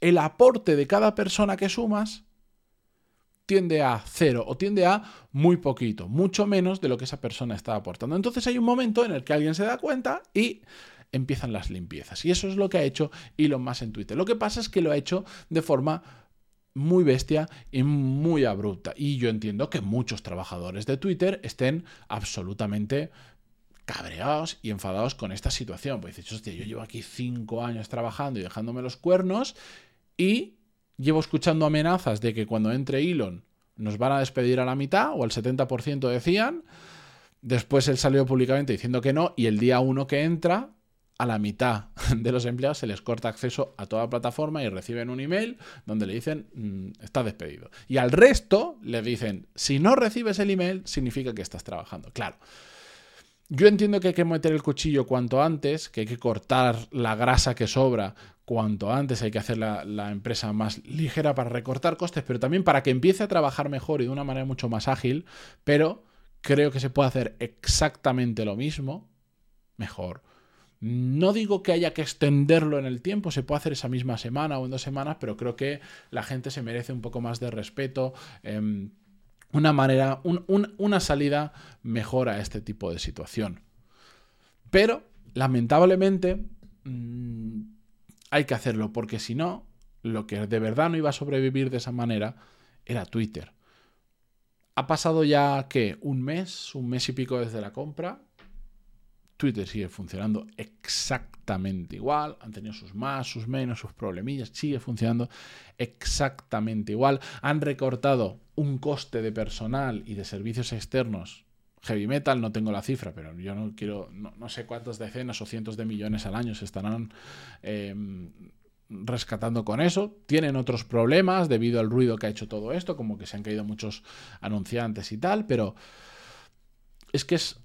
el 0.00 0.18
aporte 0.18 0.76
de 0.76 0.86
cada 0.86 1.14
persona 1.14 1.56
que 1.56 1.68
sumas 1.68 2.24
tiende 3.48 3.80
a 3.80 4.04
cero 4.06 4.44
o 4.46 4.58
tiende 4.58 4.84
a 4.84 5.02
muy 5.32 5.56
poquito, 5.56 6.06
mucho 6.06 6.46
menos 6.46 6.82
de 6.82 6.88
lo 6.90 6.98
que 6.98 7.06
esa 7.06 7.18
persona 7.18 7.54
está 7.54 7.74
aportando. 7.74 8.14
Entonces 8.14 8.46
hay 8.46 8.58
un 8.58 8.64
momento 8.66 9.06
en 9.06 9.12
el 9.12 9.24
que 9.24 9.32
alguien 9.32 9.54
se 9.54 9.64
da 9.64 9.78
cuenta 9.78 10.22
y 10.34 10.60
empiezan 11.12 11.50
las 11.50 11.70
limpiezas. 11.70 12.26
Y 12.26 12.30
eso 12.30 12.46
es 12.46 12.56
lo 12.56 12.68
que 12.68 12.76
ha 12.76 12.82
hecho 12.82 13.10
Elon 13.38 13.64
Musk 13.64 13.82
en 13.82 13.92
Twitter. 13.92 14.18
Lo 14.18 14.26
que 14.26 14.36
pasa 14.36 14.60
es 14.60 14.68
que 14.68 14.82
lo 14.82 14.90
ha 14.90 14.98
hecho 14.98 15.24
de 15.48 15.62
forma 15.62 16.02
muy 16.74 17.04
bestia 17.04 17.48
y 17.72 17.84
muy 17.84 18.44
abrupta. 18.44 18.92
Y 18.94 19.16
yo 19.16 19.30
entiendo 19.30 19.70
que 19.70 19.80
muchos 19.80 20.22
trabajadores 20.22 20.84
de 20.84 20.98
Twitter 20.98 21.40
estén 21.42 21.86
absolutamente 22.08 23.10
cabreados 23.86 24.58
y 24.60 24.68
enfadados 24.68 25.14
con 25.14 25.32
esta 25.32 25.50
situación. 25.50 26.02
Pues 26.02 26.16
dices, 26.16 26.34
hostia, 26.34 26.52
yo 26.52 26.64
llevo 26.64 26.82
aquí 26.82 27.00
cinco 27.00 27.64
años 27.64 27.88
trabajando 27.88 28.40
y 28.40 28.42
dejándome 28.42 28.82
los 28.82 28.98
cuernos 28.98 29.56
y 30.18 30.57
llevo 30.98 31.20
escuchando 31.20 31.64
amenazas 31.64 32.20
de 32.20 32.34
que 32.34 32.46
cuando 32.46 32.72
entre 32.72 33.00
Elon 33.00 33.44
nos 33.76 33.96
van 33.96 34.12
a 34.12 34.18
despedir 34.18 34.60
a 34.60 34.64
la 34.64 34.74
mitad 34.74 35.12
o 35.14 35.24
al 35.24 35.30
70% 35.30 36.08
decían. 36.08 36.64
Después 37.40 37.86
él 37.86 37.96
salió 37.96 38.26
públicamente 38.26 38.72
diciendo 38.72 39.00
que 39.00 39.12
no 39.12 39.32
y 39.36 39.46
el 39.46 39.58
día 39.58 39.78
uno 39.78 40.08
que 40.08 40.24
entra, 40.24 40.70
a 41.18 41.26
la 41.26 41.38
mitad 41.38 41.86
de 42.16 42.32
los 42.32 42.46
empleados 42.46 42.78
se 42.78 42.86
les 42.86 43.02
corta 43.02 43.28
acceso 43.28 43.74
a 43.76 43.86
toda 43.86 44.02
la 44.02 44.10
plataforma 44.10 44.62
y 44.62 44.68
reciben 44.68 45.10
un 45.10 45.20
email 45.20 45.58
donde 45.84 46.06
le 46.06 46.14
dicen 46.14 46.48
mm, 46.54 47.02
está 47.04 47.22
despedido. 47.22 47.70
Y 47.88 47.98
al 47.98 48.12
resto 48.12 48.78
le 48.82 49.02
dicen 49.02 49.48
si 49.54 49.78
no 49.78 49.96
recibes 49.96 50.38
el 50.38 50.50
email 50.50 50.82
significa 50.84 51.34
que 51.34 51.42
estás 51.42 51.64
trabajando. 51.64 52.10
Claro. 52.12 52.36
Yo 53.50 53.66
entiendo 53.66 53.98
que 53.98 54.08
hay 54.08 54.14
que 54.14 54.26
meter 54.26 54.52
el 54.52 54.62
cuchillo 54.62 55.06
cuanto 55.06 55.42
antes, 55.42 55.88
que 55.88 56.02
hay 56.02 56.06
que 56.06 56.18
cortar 56.18 56.76
la 56.90 57.16
grasa 57.16 57.54
que 57.54 57.66
sobra 57.66 58.14
cuanto 58.48 58.90
antes, 58.90 59.20
hay 59.20 59.30
que 59.30 59.38
hacer 59.38 59.58
la, 59.58 60.10
empresa 60.10 60.54
más 60.54 60.82
ligera 60.86 61.34
para 61.34 61.50
recortar 61.50 61.98
costes, 61.98 62.24
pero 62.26 62.40
también 62.40 62.64
para 62.64 62.82
que 62.82 62.88
empiece 62.88 63.22
a 63.22 63.28
trabajar 63.28 63.68
mejor 63.68 64.00
y 64.00 64.04
de 64.04 64.10
una 64.10 64.24
manera 64.24 64.46
mucho 64.46 64.70
más 64.70 64.88
ágil, 64.88 65.26
pero 65.64 66.02
creo 66.40 66.70
que 66.70 66.80
se 66.80 66.88
puede 66.88 67.08
hacer 67.08 67.36
exactamente 67.40 68.46
lo 68.46 68.56
mismo, 68.56 69.06
mejor. 69.76 70.22
No 70.80 71.34
digo 71.34 71.62
que 71.62 71.72
haya 71.72 71.92
que 71.92 72.00
extenderlo 72.00 72.78
en 72.78 72.86
el 72.86 73.02
tiempo, 73.02 73.30
se 73.32 73.42
puede 73.42 73.58
hacer 73.58 73.74
esa 73.74 73.90
misma 73.90 74.16
semana 74.16 74.58
o 74.58 74.64
en 74.64 74.70
dos 74.70 74.80
semanas, 74.80 75.18
pero 75.20 75.36
creo 75.36 75.54
que 75.54 75.82
la 76.10 76.22
gente 76.22 76.50
se 76.50 76.62
merece 76.62 76.94
un 76.94 77.02
poco 77.02 77.20
más 77.20 77.40
de 77.40 77.50
respeto. 77.50 78.14
Em, 78.42 78.92
una 79.52 79.74
manera, 79.74 80.22
una 80.24 81.00
salida 81.00 81.52
mejor 81.82 82.30
a 82.30 82.40
este 82.40 82.62
tipo 82.62 82.90
de 82.90 82.98
situación. 82.98 83.60
Pero, 84.70 85.02
lamentablemente, 85.34 86.46
hay 88.30 88.44
que 88.44 88.54
hacerlo, 88.54 88.92
porque 88.92 89.18
si 89.18 89.34
no, 89.34 89.66
lo 90.02 90.26
que 90.26 90.46
de 90.46 90.58
verdad 90.58 90.90
no 90.90 90.96
iba 90.96 91.10
a 91.10 91.12
sobrevivir 91.12 91.70
de 91.70 91.78
esa 91.78 91.92
manera 91.92 92.36
era 92.84 93.04
Twitter. 93.06 93.52
Ha 94.74 94.86
pasado 94.86 95.24
ya, 95.24 95.66
¿qué? 95.68 95.98
Un 96.00 96.22
mes, 96.22 96.74
un 96.74 96.88
mes 96.88 97.08
y 97.08 97.12
pico 97.12 97.38
desde 97.38 97.60
la 97.60 97.72
compra. 97.72 98.22
Twitter 99.36 99.66
sigue 99.66 99.88
funcionando 99.88 100.46
exactamente 100.56 101.96
igual. 101.96 102.36
Han 102.40 102.52
tenido 102.52 102.72
sus 102.72 102.94
más, 102.94 103.26
sus 103.28 103.48
menos, 103.48 103.80
sus 103.80 103.92
problemillas. 103.92 104.50
Sigue 104.52 104.80
funcionando 104.80 105.28
exactamente 105.78 106.92
igual. 106.92 107.20
Han 107.42 107.60
recortado 107.60 108.40
un 108.56 108.78
coste 108.78 109.22
de 109.22 109.32
personal 109.32 110.02
y 110.06 110.14
de 110.14 110.24
servicios 110.24 110.72
externos. 110.72 111.44
Heavy 111.82 112.06
metal, 112.06 112.40
no 112.40 112.52
tengo 112.52 112.72
la 112.72 112.82
cifra, 112.82 113.12
pero 113.12 113.38
yo 113.38 113.54
no 113.54 113.72
quiero, 113.76 114.10
no, 114.12 114.48
sé 114.48 114.66
cuántas 114.66 114.98
decenas 114.98 115.40
o 115.40 115.46
cientos 115.46 115.76
de 115.76 115.84
millones 115.84 116.26
al 116.26 116.34
año 116.34 116.54
se 116.54 116.64
estarán 116.64 117.12
em, 117.62 118.32
rescatando 118.88 119.64
con 119.64 119.80
eso. 119.80 120.16
Tienen 120.26 120.56
otros 120.56 120.84
problemas 120.84 121.48
debido 121.48 121.80
al 121.80 121.90
ruido 121.90 122.16
que 122.16 122.26
ha 122.26 122.30
hecho 122.30 122.48
todo 122.48 122.72
esto, 122.72 122.96
como 122.96 123.18
que 123.18 123.26
se 123.26 123.36
han 123.36 123.42
caído 123.42 123.64
muchos 123.64 124.02
anunciantes 124.40 125.12
y 125.12 125.18
tal, 125.18 125.46
pero 125.46 125.74
es 127.12 127.24
que 127.24 127.36
es 127.36 127.60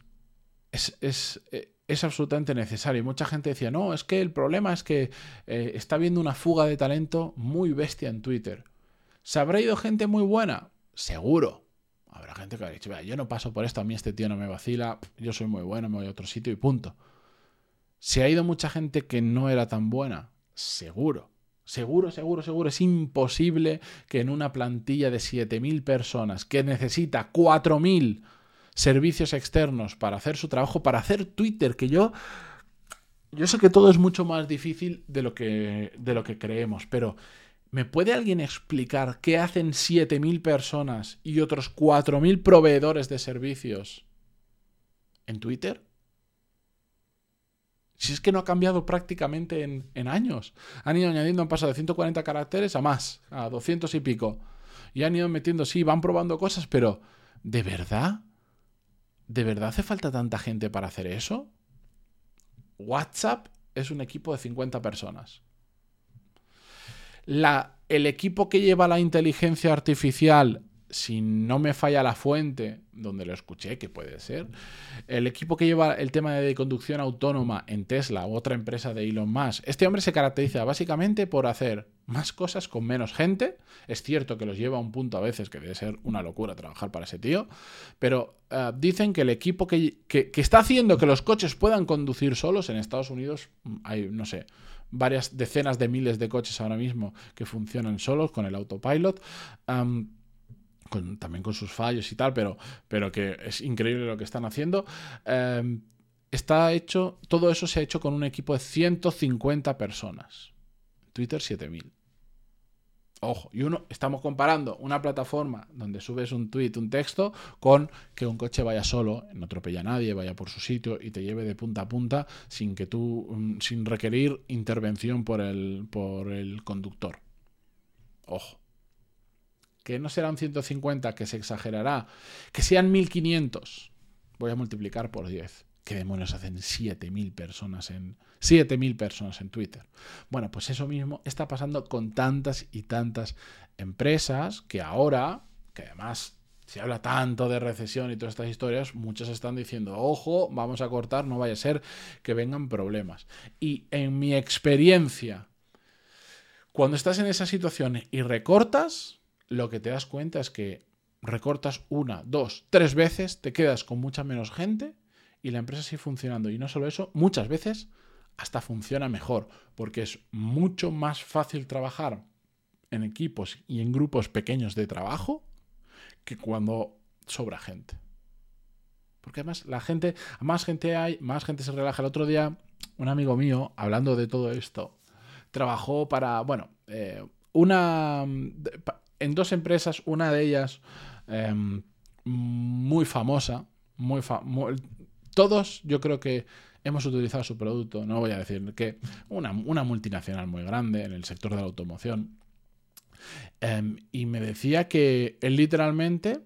es, 0.74 1.42
eh, 1.51 1.71
es, 1.88 2.04
absolutamente 2.04 2.56
necesario. 2.56 3.00
Y 3.00 3.04
mucha 3.04 3.25
gente 3.25 3.50
decía, 3.50 3.71
no, 3.71 3.94
es 3.94 4.04
que 4.04 4.19
el 4.21 4.31
problema 4.31 4.74
es 4.74 4.83
que 4.83 5.12
eh, 5.48 5.71
está 5.75 5.95
habiendo 5.95 6.19
una 6.19 6.33
fuga 6.33 6.66
de 6.66 6.77
talento 6.77 7.33
muy 7.38 7.71
bestia 7.71 8.09
en 8.09 8.21
Twitter. 8.21 8.63
¿Se 9.21 9.39
habrá 9.39 9.62
ido 9.62 9.75
gente 9.77 10.07
muy 10.07 10.24
buena? 10.24 10.71
Seguro. 10.95 11.62
Habrá 12.13 12.36
gente 12.36 12.57
que 12.57 12.65
ha 12.65 12.69
dicho, 12.69 13.01
yo 13.01 13.18
no 13.18 13.27
paso 13.27 13.54
por 13.54 13.65
esto, 13.65 13.81
a 13.81 13.83
mí 13.83 13.95
este 13.95 14.13
tío 14.13 14.30
no 14.30 14.38
me 14.38 14.48
vacila, 14.48 15.00
yo 15.18 15.33
soy 15.33 15.48
muy 15.48 15.63
bueno, 15.63 15.89
me 15.89 15.98
voy 15.98 16.07
a 16.07 16.12
otro 16.12 16.27
sitio 16.27 16.54
y 16.54 16.56
punto. 16.56 16.95
¿Se 17.98 18.21
ha 18.21 18.30
ido 18.30 18.44
mucha 18.44 18.69
gente 18.69 19.07
que 19.07 19.21
no 19.21 19.50
era 19.50 19.68
tan 19.68 19.89
buena? 19.89 20.30
Seguro. 20.54 21.30
Seguro, 21.65 22.12
seguro, 22.12 22.42
seguro. 22.42 22.69
Es 22.69 22.81
imposible 22.81 23.80
que 24.07 24.19
en 24.19 24.30
una 24.30 24.51
plantilla 24.51 25.10
de 25.10 25.18
7.000 25.18 25.83
personas 25.83 26.45
que 26.45 26.63
necesita 26.63 27.31
4.000 27.31 28.21
servicios 28.75 29.33
externos 29.33 29.95
para 29.95 30.18
hacer 30.18 30.38
su 30.38 30.50
trabajo, 30.50 30.83
para 30.83 31.00
hacer 31.00 31.25
Twitter, 31.25 31.75
que 31.75 31.88
yo... 31.88 32.12
Yo 33.31 33.48
sé 33.48 33.57
que 33.57 33.71
todo 33.71 33.89
es 33.89 33.98
mucho 33.98 34.25
más 34.25 34.48
difícil 34.48 35.04
de 35.07 35.24
lo 35.24 35.33
que, 35.33 35.92
de 35.98 36.13
lo 36.13 36.24
que 36.24 36.38
creemos, 36.38 36.86
pero 36.86 37.16
¿me 37.74 37.86
puede 37.86 38.14
alguien 38.14 38.40
explicar 38.40 39.19
qué 39.19 39.40
hacen 39.40 39.71
7.000 39.71 40.44
personas 40.44 41.18
y 41.24 41.40
otros 41.40 41.76
4.000 41.76 42.44
proveedores 42.44 43.09
de 43.09 43.18
servicios 43.18 44.06
en 45.26 45.40
Twitter? 45.40 45.83
Si 47.95 48.14
es 48.14 48.21
que 48.21 48.31
no 48.31 48.38
ha 48.38 48.44
cambiado 48.44 48.86
prácticamente 48.86 49.64
en, 49.64 50.07
años. 50.07 50.54
Han 50.83 50.97
ido 50.97 51.09
añadiendo, 51.09 51.42
han 51.42 51.47
pasado 51.47 51.71
de 51.71 51.74
140 51.74 52.24
caracteres 52.24 52.76
a 52.76 52.81
más, 52.81 53.24
a 53.31 53.50
200 53.50 53.95
y 53.95 54.00
pico. 54.02 54.40
Y 54.94 55.02
han 55.02 55.16
ido 55.16 55.28
metiendo, 55.28 55.66
sí, 55.66 55.81
van 55.81 56.00
probando 56.00 56.38
cosas, 56.38 56.68
pero 56.68 57.02
¿de 57.42 57.64
verdad? 57.64 58.19
¿De 59.28 59.44
verdad 59.44 59.69
hace 59.69 59.81
falta 59.81 60.12
tanta 60.12 60.38
gente 60.38 60.69
para 60.69 60.90
hacer 60.90 61.07
eso? 61.07 61.50
WhatsApp 62.78 63.47
es 63.74 63.90
un 63.90 64.00
equipo 64.00 64.31
de 64.31 64.38
50 64.38 64.80
personas. 64.83 65.42
La, 67.25 67.77
el 67.89 68.06
equipo 68.06 68.49
que 68.49 68.61
lleva 68.61 68.87
la 68.87 68.99
inteligencia 68.99 69.71
artificial 69.71 70.63
si 70.94 71.21
no 71.21 71.59
me 71.59 71.73
falla 71.73 72.03
la 72.03 72.13
fuente, 72.13 72.81
donde 72.94 73.25
lo 73.25 73.33
escuché, 73.33 73.77
que 73.77 73.89
puede 73.89 74.19
ser, 74.19 74.47
el 75.07 75.27
equipo 75.27 75.57
que 75.57 75.65
lleva 75.65 75.95
el 75.95 76.11
tema 76.11 76.35
de 76.35 76.56
conducción 76.56 77.01
autónoma 77.01 77.63
en 77.68 77.85
Tesla, 77.85 78.25
otra 78.27 78.53
empresa 78.56 78.94
de 78.94 79.09
Elon 79.09 79.31
Musk, 79.31 79.63
este 79.65 79.87
hombre 79.87 80.01
se 80.01 80.13
caracteriza 80.13 80.63
básicamente 80.63 81.27
por 81.27 81.47
hacer 81.47 81.87
más 82.06 82.31
cosas 82.31 82.68
con 82.68 82.85
menos 82.85 83.13
gente. 83.13 83.57
Es 83.87 84.03
cierto 84.03 84.37
que 84.37 84.45
los 84.45 84.57
lleva 84.57 84.77
a 84.77 84.81
un 84.81 84.92
punto 84.92 85.18
a 85.18 85.21
veces 85.21 85.49
que 85.49 85.59
debe 85.59 85.73
ser 85.73 85.97
una 86.03 86.21
locura 86.21 86.56
trabajar 86.56 86.92
para 86.92 87.06
ese 87.06 87.18
tío, 87.18 87.47
pero 87.97 88.35
eh, 88.49 88.71
dicen 88.77 89.13
que 89.13 89.21
el 89.21 89.30
equipo 89.30 89.68
que, 89.68 89.97
que 90.07 90.31
está 90.35 90.59
haciendo 90.59 90.97
que 90.97 91.06
los 91.06 91.21
coches 91.21 91.56
puedan 91.56 91.85
conducir 91.85 92.35
solos 92.35 92.69
en 92.69 92.77
Estados 92.77 93.09
Unidos, 93.09 93.49
mm, 93.63 93.75
hay, 93.83 94.09
no 94.11 94.25
sé, 94.25 94.45
varias 94.94 95.35
decenas 95.35 95.78
de 95.80 95.88
miles 95.88 96.19
de 96.19 96.30
coches 96.30 96.62
ahora 96.62 96.78
mismo 96.78 97.14
que 97.35 97.45
funcionan 97.45 98.00
solos 98.00 98.31
con 98.31 98.45
el 98.45 98.56
autopilot 98.56 99.21
también 101.19 101.44
con 101.44 101.54
sus 101.54 101.71
fallos 101.71 102.12
y 102.12 102.16
tal, 102.16 102.33
pero, 102.33 103.12
que 103.12 103.38
es 103.44 103.62
increíble 103.62 104.06
lo 104.06 104.18
que 104.18 104.23
están 104.23 104.45
haciendo. 104.45 104.85
Em, 105.26 105.81
está 106.31 106.71
hecho, 106.71 107.19
todo 107.28 107.50
eso 107.50 107.68
se 107.68 107.80
ha 107.80 107.83
hecho 107.83 108.00
con 108.00 108.14
un 108.14 108.23
equipo 108.23 108.54
de 108.54 108.59
150 108.59 109.78
personas. 109.78 110.52
Twitter 111.14 111.42
7000. 111.42 111.92
Ojo, 113.25 113.49
y 113.53 113.63
uno, 113.63 113.85
estamos 113.89 114.21
comparando 114.21 114.75
una 114.77 115.01
plataforma 115.01 115.68
donde 115.73 116.01
subes 116.01 116.31
un 116.31 116.49
tweet, 116.49 116.73
un 116.75 116.89
texto, 116.89 117.33
con 117.59 117.89
que 118.15 118.25
un 118.25 118.37
coche 118.37 118.63
vaya 118.63 118.83
solo, 118.83 119.25
no 119.33 119.45
atropella 119.45 119.80
a 119.80 119.83
nadie, 119.83 120.13
vaya 120.13 120.35
por 120.35 120.49
su 120.49 120.59
sitio 120.59 120.99
y 121.01 121.11
te 121.11 121.23
lleve 121.23 121.44
de 121.44 121.56
punta 121.56 121.81
a 121.81 121.89
punta 121.89 122.27
sin 122.49 122.75
que 122.75 122.85
tú, 122.85 123.27
mm, 123.30 123.59
sin 123.61 123.85
requerir 123.85 124.42
intervención 124.47 125.23
por 125.23 125.42
el, 125.42 125.87
por 125.89 126.31
el 126.31 126.63
conductor. 126.63 127.19
Ojo. 128.25 128.59
Que 129.83 129.99
no 129.99 130.09
serán 130.09 130.37
150, 130.37 131.13
que 131.13 131.25
se 131.25 131.37
exagerará. 131.37 132.07
Que 132.51 132.61
sean 132.61 132.92
1500. 132.92 133.92
Voy 134.39 134.51
a 134.51 134.56
multiplicar 134.56 135.11
por 135.11 135.27
10. 135.27 135.65
¿Qué 135.83 135.95
demonios 135.95 136.33
hacen 136.33 136.57
7.000 136.57 137.35
personas 137.35 137.90
en 137.92 138.18
7.000 138.42 138.95
personas 138.95 139.42
en 139.42 139.49
Twitter? 139.49 139.83
Bueno, 140.30 140.49
pues 140.49 140.69
eso 140.69 140.87
mismo 140.87 141.21
está 141.25 141.47
pasando 141.47 141.83
con 141.85 142.13
tantas 142.13 142.68
y 142.71 142.83
tantas 142.83 143.35
empresas 143.78 144.61
que 144.61 144.81
ahora, 144.81 145.44
que 145.73 145.83
además 145.83 146.37
se 146.66 146.80
habla 146.80 147.02
tanto 147.02 147.49
de 147.49 147.59
recesión 147.59 148.11
y 148.11 148.16
todas 148.16 148.33
estas 148.33 148.47
historias, 148.47 148.95
muchas 148.95 149.28
están 149.28 149.57
diciendo, 149.57 149.97
ojo, 149.97 150.49
vamos 150.49 150.80
a 150.80 150.87
cortar, 150.87 151.25
no 151.25 151.37
vaya 151.37 151.54
a 151.54 151.57
ser 151.57 151.81
que 152.21 152.33
vengan 152.33 152.69
problemas. 152.69 153.28
Y 153.59 153.87
en 153.92 154.18
mi 154.18 154.33
experiencia, 154.33 155.49
cuando 156.71 156.95
estás 156.95 157.19
en 157.19 157.25
esa 157.25 157.45
situación 157.45 158.04
y 158.09 158.21
recortas, 158.21 159.19
lo 159.49 159.69
que 159.69 159.81
te 159.81 159.90
das 159.90 160.06
cuenta 160.06 160.40
es 160.40 160.49
que 160.49 160.85
recortas 161.21 161.81
una, 161.90 162.23
dos, 162.25 162.66
tres 162.69 162.95
veces, 162.95 163.42
te 163.42 163.52
quedas 163.52 163.83
con 163.83 163.99
mucha 163.99 164.23
menos 164.23 164.49
gente 164.49 164.95
y 165.44 165.52
la 165.52 165.59
empresa 165.59 165.83
sigue 165.83 166.00
funcionando. 166.00 166.50
Y 166.50 166.57
no 166.57 166.68
solo 166.68 166.88
eso, 166.88 167.12
muchas 167.14 167.47
veces 167.47 167.90
hasta 168.38 168.62
funciona 168.62 169.09
mejor, 169.09 169.47
porque 169.76 170.02
es 170.02 170.19
mucho 170.31 170.90
más 170.90 171.23
fácil 171.23 171.68
trabajar 171.68 172.23
en 172.90 173.04
equipos 173.04 173.59
y 173.68 173.81
en 173.81 173.92
grupos 173.92 174.30
pequeños 174.30 174.73
de 174.73 174.88
trabajo 174.88 175.44
que 176.23 176.38
cuando 176.38 176.97
sobra 177.28 177.59
gente. 177.59 178.00
Porque 179.21 179.42
además 179.42 179.66
la 179.66 179.80
gente, 179.80 180.16
más 180.40 180.66
gente 180.66 180.95
hay, 180.95 181.18
más 181.21 181.45
gente 181.45 181.64
se 181.64 181.71
relaja. 181.71 182.02
El 182.02 182.07
otro 182.07 182.26
día, 182.26 182.57
un 182.97 183.07
amigo 183.07 183.35
mío, 183.38 183.73
hablando 183.76 184.16
de 184.16 184.28
todo 184.28 184.52
esto, 184.52 184.97
trabajó 185.52 186.09
para, 186.09 186.42
bueno, 186.42 186.69
eh, 186.88 187.23
una, 187.52 188.23
en 188.23 189.35
dos 189.35 189.52
empresas, 189.52 190.02
una 190.06 190.31
de 190.31 190.44
ellas 190.44 190.81
em, 191.28 191.83
muy 192.26 193.06
famosa, 193.06 193.66
muy, 193.97 194.21
muy, 194.44 194.76
todos 195.33 195.81
yo 195.83 195.99
creo 195.99 196.19
que 196.19 196.45
hemos 196.83 197.06
utilizado 197.06 197.44
su 197.44 197.57
producto, 197.57 198.06
no 198.06 198.19
voy 198.19 198.31
a 198.31 198.37
decir 198.37 198.73
que 198.75 198.99
una, 199.30 199.54
multinacional 199.54 200.47
muy 200.47 200.63
grande 200.63 201.04
en 201.04 201.13
el 201.13 201.23
sector 201.23 201.52
de 201.52 201.57
la 201.57 201.63
automoción. 201.63 202.37
Em, 203.61 203.97
y 204.11 204.25
me 204.25 204.42
decía 204.42 204.87
que 204.90 205.37
él 205.42 205.56
literalmente 205.56 206.42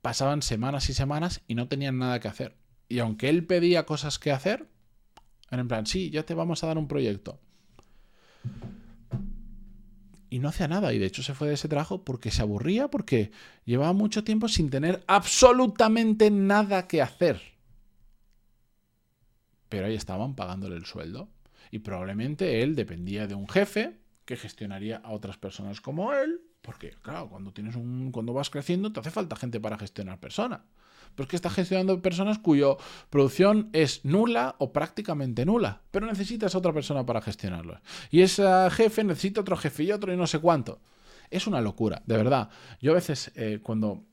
pasaban 0.00 0.42
semanas 0.42 0.90
y 0.90 0.94
semanas 0.94 1.42
y 1.46 1.54
no 1.54 1.68
tenían 1.68 1.98
nada 1.98 2.18
que 2.18 2.28
hacer. 2.28 2.56
Y 2.88 2.98
aunque 2.98 3.28
él 3.28 3.46
pedía 3.46 3.86
cosas 3.86 4.18
que 4.18 4.32
hacer, 4.32 4.66
en 5.50 5.68
plan, 5.68 5.86
sí, 5.86 6.10
ya 6.10 6.24
te 6.24 6.34
vamos 6.34 6.64
a 6.64 6.66
dar 6.66 6.78
un 6.78 6.88
proyecto. 6.88 7.38
Y 10.28 10.40
no 10.40 10.48
hacía 10.48 10.66
nada. 10.66 10.92
Y 10.92 10.98
de 10.98 11.06
hecho 11.06 11.22
se 11.22 11.34
fue 11.34 11.48
de 11.48 11.54
ese 11.54 11.68
trabajo 11.68 12.04
porque 12.04 12.30
se 12.30 12.42
aburría, 12.42 12.88
porque 12.88 13.30
llevaba 13.64 13.92
mucho 13.92 14.24
tiempo 14.24 14.48
sin 14.48 14.70
tener 14.70 15.04
absolutamente 15.06 16.30
nada 16.30 16.88
que 16.88 17.00
hacer 17.02 17.51
pero 19.72 19.86
ahí 19.86 19.94
estaban 19.94 20.34
pagándole 20.34 20.76
el 20.76 20.84
sueldo. 20.84 21.30
Y 21.70 21.78
probablemente 21.78 22.62
él 22.62 22.76
dependía 22.76 23.26
de 23.26 23.34
un 23.34 23.48
jefe 23.48 23.98
que 24.26 24.36
gestionaría 24.36 24.98
a 24.98 25.12
otras 25.12 25.38
personas 25.38 25.80
como 25.80 26.12
él, 26.12 26.42
porque 26.60 26.90
claro, 27.00 27.30
cuando 27.30 27.54
tienes 27.54 27.74
un 27.74 28.12
cuando 28.12 28.34
vas 28.34 28.50
creciendo 28.50 28.92
te 28.92 29.00
hace 29.00 29.10
falta 29.10 29.34
gente 29.34 29.58
para 29.60 29.78
gestionar 29.78 30.20
personas. 30.20 30.60
Pero 31.14 31.24
es 31.24 31.30
que 31.30 31.36
estás 31.36 31.54
gestionando 31.54 32.02
personas 32.02 32.38
cuya 32.38 32.76
producción 33.08 33.70
es 33.72 34.04
nula 34.04 34.56
o 34.58 34.74
prácticamente 34.74 35.46
nula, 35.46 35.80
pero 35.90 36.04
necesitas 36.04 36.54
a 36.54 36.58
otra 36.58 36.74
persona 36.74 37.06
para 37.06 37.22
gestionarlo. 37.22 37.80
Y 38.10 38.20
ese 38.20 38.44
jefe 38.72 39.04
necesita 39.04 39.40
otro 39.40 39.56
jefe 39.56 39.84
y 39.84 39.92
otro 39.92 40.12
y 40.12 40.18
no 40.18 40.26
sé 40.26 40.38
cuánto. 40.38 40.82
Es 41.30 41.46
una 41.46 41.62
locura, 41.62 42.02
de 42.04 42.18
verdad. 42.18 42.50
Yo 42.78 42.92
a 42.92 42.96
veces 42.96 43.32
eh, 43.36 43.60
cuando 43.62 44.04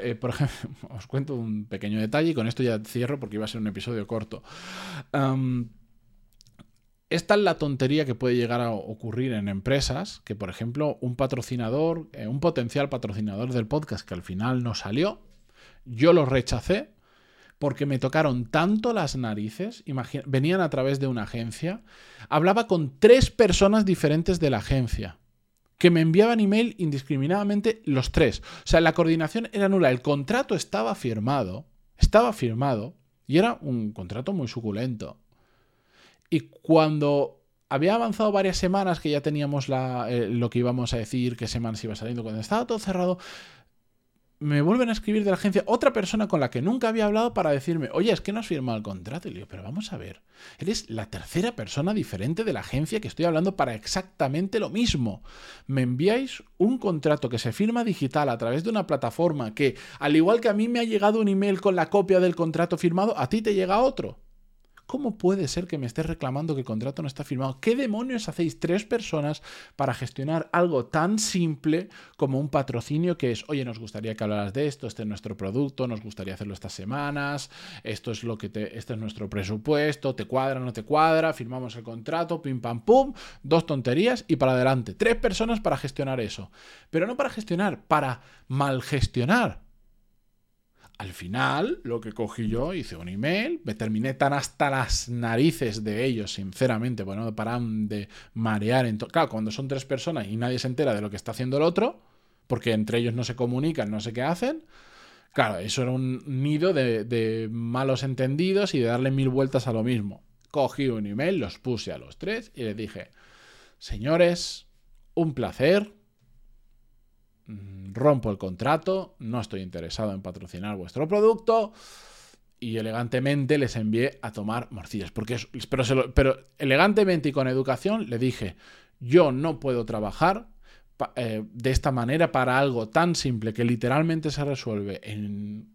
eh, 0.00 0.14
por, 0.14 0.30
ejemplo, 0.30 0.70
os 0.90 1.06
cuento 1.06 1.34
un 1.34 1.66
pequeño 1.66 2.00
detalle 2.00 2.30
y 2.30 2.34
con 2.34 2.46
esto 2.46 2.62
ya 2.62 2.80
cierro 2.84 3.18
porque 3.18 3.36
iba 3.36 3.44
a 3.44 3.48
ser 3.48 3.60
un 3.60 3.66
episodio 3.66 4.06
corto. 4.06 4.42
esta 7.10 7.34
es 7.34 7.40
la 7.40 7.58
tontería 7.58 8.04
que 8.04 8.14
puede 8.14 8.36
llegar 8.36 8.60
a 8.60 8.70
ocurrir 8.70 9.32
en 9.32 9.48
empresas 9.48 10.20
que, 10.24 10.34
por 10.34 10.48
ejemplo, 10.48 10.98
un 11.00 11.16
patrocinador, 11.16 12.08
eh, 12.12 12.26
un 12.26 12.40
potencial 12.40 12.88
patrocinador 12.88 13.52
del 13.52 13.66
podcast 13.66 14.06
que 14.06 14.14
al 14.14 14.22
final 14.22 14.62
no 14.62 14.74
salió, 14.74 15.20
yo 15.84 16.12
lo 16.12 16.24
rechacé 16.24 16.94
porque 17.58 17.86
me 17.86 17.98
tocaron 17.98 18.46
tanto 18.46 18.92
las 18.92 19.16
narices, 19.16 19.84
venían 20.26 20.60
a 20.60 20.70
través 20.70 21.00
de 21.00 21.06
una 21.06 21.22
agencia, 21.22 21.82
hablaba 22.28 22.66
con 22.66 22.98
tres 22.98 23.30
personas 23.30 23.84
diferentes 23.84 24.40
de 24.40 24.50
la 24.50 24.58
agencia 24.58 25.18
que 25.84 25.90
me 25.90 26.00
enviaban 26.00 26.40
email 26.40 26.74
indiscriminadamente 26.78 27.82
los 27.84 28.10
tres. 28.10 28.40
O 28.40 28.66
sea, 28.66 28.80
la 28.80 28.94
coordinación 28.94 29.50
era 29.52 29.68
nula. 29.68 29.90
El 29.90 30.00
contrato 30.00 30.54
estaba 30.54 30.94
firmado, 30.94 31.66
estaba 31.98 32.32
firmado, 32.32 32.94
y 33.26 33.36
era 33.36 33.58
un 33.60 33.92
contrato 33.92 34.32
muy 34.32 34.48
suculento. 34.48 35.18
Y 36.30 36.40
cuando 36.40 37.42
había 37.68 37.96
avanzado 37.96 38.32
varias 38.32 38.56
semanas, 38.56 38.98
que 38.98 39.10
ya 39.10 39.20
teníamos 39.20 39.68
la, 39.68 40.10
eh, 40.10 40.26
lo 40.26 40.48
que 40.48 40.60
íbamos 40.60 40.94
a 40.94 40.96
decir, 40.96 41.36
qué 41.36 41.48
semanas 41.48 41.84
iba 41.84 41.94
saliendo, 41.94 42.22
cuando 42.22 42.40
estaba 42.40 42.66
todo 42.66 42.78
cerrado, 42.78 43.18
me 44.40 44.60
vuelven 44.62 44.88
a 44.88 44.92
escribir 44.92 45.24
de 45.24 45.30
la 45.30 45.36
agencia 45.36 45.62
otra 45.66 45.92
persona 45.92 46.28
con 46.28 46.40
la 46.40 46.50
que 46.50 46.60
nunca 46.60 46.88
había 46.88 47.06
hablado 47.06 47.34
para 47.34 47.50
decirme, 47.50 47.88
oye, 47.92 48.12
es 48.12 48.20
que 48.20 48.32
no 48.32 48.40
has 48.40 48.46
firmado 48.46 48.76
el 48.76 48.82
contrato. 48.82 49.28
Y 49.28 49.30
le 49.30 49.36
digo, 49.38 49.48
pero 49.48 49.62
vamos 49.62 49.92
a 49.92 49.96
ver, 49.96 50.22
eres 50.58 50.90
la 50.90 51.10
tercera 51.10 51.56
persona 51.56 51.94
diferente 51.94 52.44
de 52.44 52.52
la 52.52 52.60
agencia 52.60 53.00
que 53.00 53.08
estoy 53.08 53.24
hablando 53.24 53.56
para 53.56 53.74
exactamente 53.74 54.60
lo 54.60 54.70
mismo. 54.70 55.22
Me 55.66 55.82
enviáis 55.82 56.42
un 56.58 56.78
contrato 56.78 57.28
que 57.28 57.38
se 57.38 57.52
firma 57.52 57.84
digital 57.84 58.28
a 58.28 58.38
través 58.38 58.64
de 58.64 58.70
una 58.70 58.86
plataforma 58.86 59.54
que, 59.54 59.76
al 59.98 60.16
igual 60.16 60.40
que 60.40 60.48
a 60.48 60.54
mí 60.54 60.68
me 60.68 60.80
ha 60.80 60.84
llegado 60.84 61.20
un 61.20 61.28
email 61.28 61.60
con 61.60 61.76
la 61.76 61.88
copia 61.90 62.20
del 62.20 62.36
contrato 62.36 62.76
firmado, 62.76 63.16
a 63.18 63.28
ti 63.28 63.40
te 63.40 63.54
llega 63.54 63.80
otro. 63.80 64.18
¿Cómo 64.86 65.16
puede 65.16 65.48
ser 65.48 65.66
que 65.66 65.78
me 65.78 65.86
estés 65.86 66.06
reclamando 66.06 66.54
que 66.54 66.60
el 66.60 66.66
contrato 66.66 67.02
no 67.02 67.08
está 67.08 67.24
firmado? 67.24 67.58
¿Qué 67.60 67.74
demonios 67.74 68.28
hacéis 68.28 68.60
tres 68.60 68.84
personas 68.84 69.42
para 69.76 69.94
gestionar 69.94 70.50
algo 70.52 70.86
tan 70.86 71.18
simple 71.18 71.88
como 72.16 72.38
un 72.38 72.50
patrocinio 72.50 73.16
que 73.16 73.32
es, 73.32 73.44
oye, 73.48 73.64
nos 73.64 73.78
gustaría 73.78 74.14
que 74.14 74.24
hablaras 74.24 74.52
de 74.52 74.66
esto, 74.66 74.86
este 74.86 75.02
es 75.02 75.08
nuestro 75.08 75.36
producto, 75.36 75.88
nos 75.88 76.02
gustaría 76.02 76.34
hacerlo 76.34 76.54
estas 76.54 76.74
semanas, 76.74 77.50
esto 77.82 78.10
es 78.10 78.24
lo 78.24 78.36
que 78.36 78.50
te, 78.50 78.76
este 78.76 78.92
es 78.92 78.98
nuestro 78.98 79.30
presupuesto, 79.30 80.14
te 80.14 80.26
cuadra, 80.26 80.60
no 80.60 80.72
te 80.72 80.82
cuadra, 80.82 81.32
firmamos 81.32 81.76
el 81.76 81.82
contrato, 81.82 82.42
pim 82.42 82.60
pam 82.60 82.84
pum, 82.84 83.14
dos 83.42 83.64
tonterías 83.66 84.24
y 84.28 84.36
para 84.36 84.52
adelante. 84.52 84.94
Tres 84.94 85.16
personas 85.16 85.60
para 85.60 85.76
gestionar 85.76 86.20
eso. 86.20 86.50
Pero 86.90 87.06
no 87.06 87.16
para 87.16 87.30
gestionar, 87.30 87.84
para 87.86 88.20
mal 88.48 88.82
gestionar. 88.82 89.63
Al 90.96 91.12
final, 91.12 91.80
lo 91.82 92.00
que 92.00 92.12
cogí 92.12 92.48
yo, 92.48 92.72
hice 92.72 92.94
un 92.94 93.08
email, 93.08 93.60
me 93.64 93.74
terminé 93.74 94.14
tan 94.14 94.32
hasta 94.32 94.70
las 94.70 95.08
narices 95.08 95.82
de 95.82 96.04
ellos, 96.04 96.32
sinceramente, 96.32 97.02
bueno, 97.02 97.24
no 97.24 97.34
paran 97.34 97.88
de 97.88 98.08
marear. 98.34 98.86
En 98.86 98.98
claro, 98.98 99.28
cuando 99.28 99.50
son 99.50 99.66
tres 99.66 99.84
personas 99.84 100.28
y 100.28 100.36
nadie 100.36 100.60
se 100.60 100.68
entera 100.68 100.94
de 100.94 101.00
lo 101.00 101.10
que 101.10 101.16
está 101.16 101.32
haciendo 101.32 101.56
el 101.56 101.64
otro, 101.64 102.00
porque 102.46 102.72
entre 102.72 102.98
ellos 102.98 103.12
no 103.12 103.24
se 103.24 103.34
comunican, 103.34 103.90
no 103.90 104.00
sé 104.00 104.12
qué 104.12 104.22
hacen, 104.22 104.62
claro, 105.32 105.58
eso 105.58 105.82
era 105.82 105.90
un 105.90 106.22
nido 106.26 106.72
de, 106.72 107.04
de 107.04 107.48
malos 107.50 108.04
entendidos 108.04 108.74
y 108.74 108.78
de 108.78 108.86
darle 108.86 109.10
mil 109.10 109.30
vueltas 109.30 109.66
a 109.66 109.72
lo 109.72 109.82
mismo. 109.82 110.22
Cogí 110.52 110.88
un 110.88 111.06
email, 111.06 111.38
los 111.38 111.58
puse 111.58 111.90
a 111.92 111.98
los 111.98 112.18
tres 112.18 112.52
y 112.54 112.62
les 112.62 112.76
dije, 112.76 113.10
señores, 113.78 114.66
un 115.14 115.34
placer, 115.34 115.92
rompo 117.46 118.30
el 118.30 118.38
contrato, 118.38 119.16
no 119.18 119.40
estoy 119.40 119.60
interesado 119.60 120.12
en 120.12 120.22
patrocinar 120.22 120.76
vuestro 120.76 121.06
producto 121.06 121.72
y 122.58 122.76
elegantemente 122.78 123.58
les 123.58 123.76
envié 123.76 124.18
a 124.22 124.32
tomar 124.32 124.68
morcillas. 124.70 125.10
Porque 125.10 125.36
pero, 125.68 126.14
pero, 126.14 126.46
elegantemente 126.58 127.28
y 127.28 127.32
con 127.32 127.48
educación 127.48 128.08
le 128.08 128.18
dije, 128.18 128.56
yo 129.00 129.32
no 129.32 129.60
puedo 129.60 129.84
trabajar 129.84 130.48
eh, 131.16 131.44
de 131.52 131.70
esta 131.70 131.92
manera 131.92 132.32
para 132.32 132.58
algo 132.58 132.88
tan 132.88 133.14
simple 133.14 133.52
que 133.52 133.64
literalmente 133.64 134.30
se 134.30 134.44
resuelve 134.44 135.00
en 135.04 135.74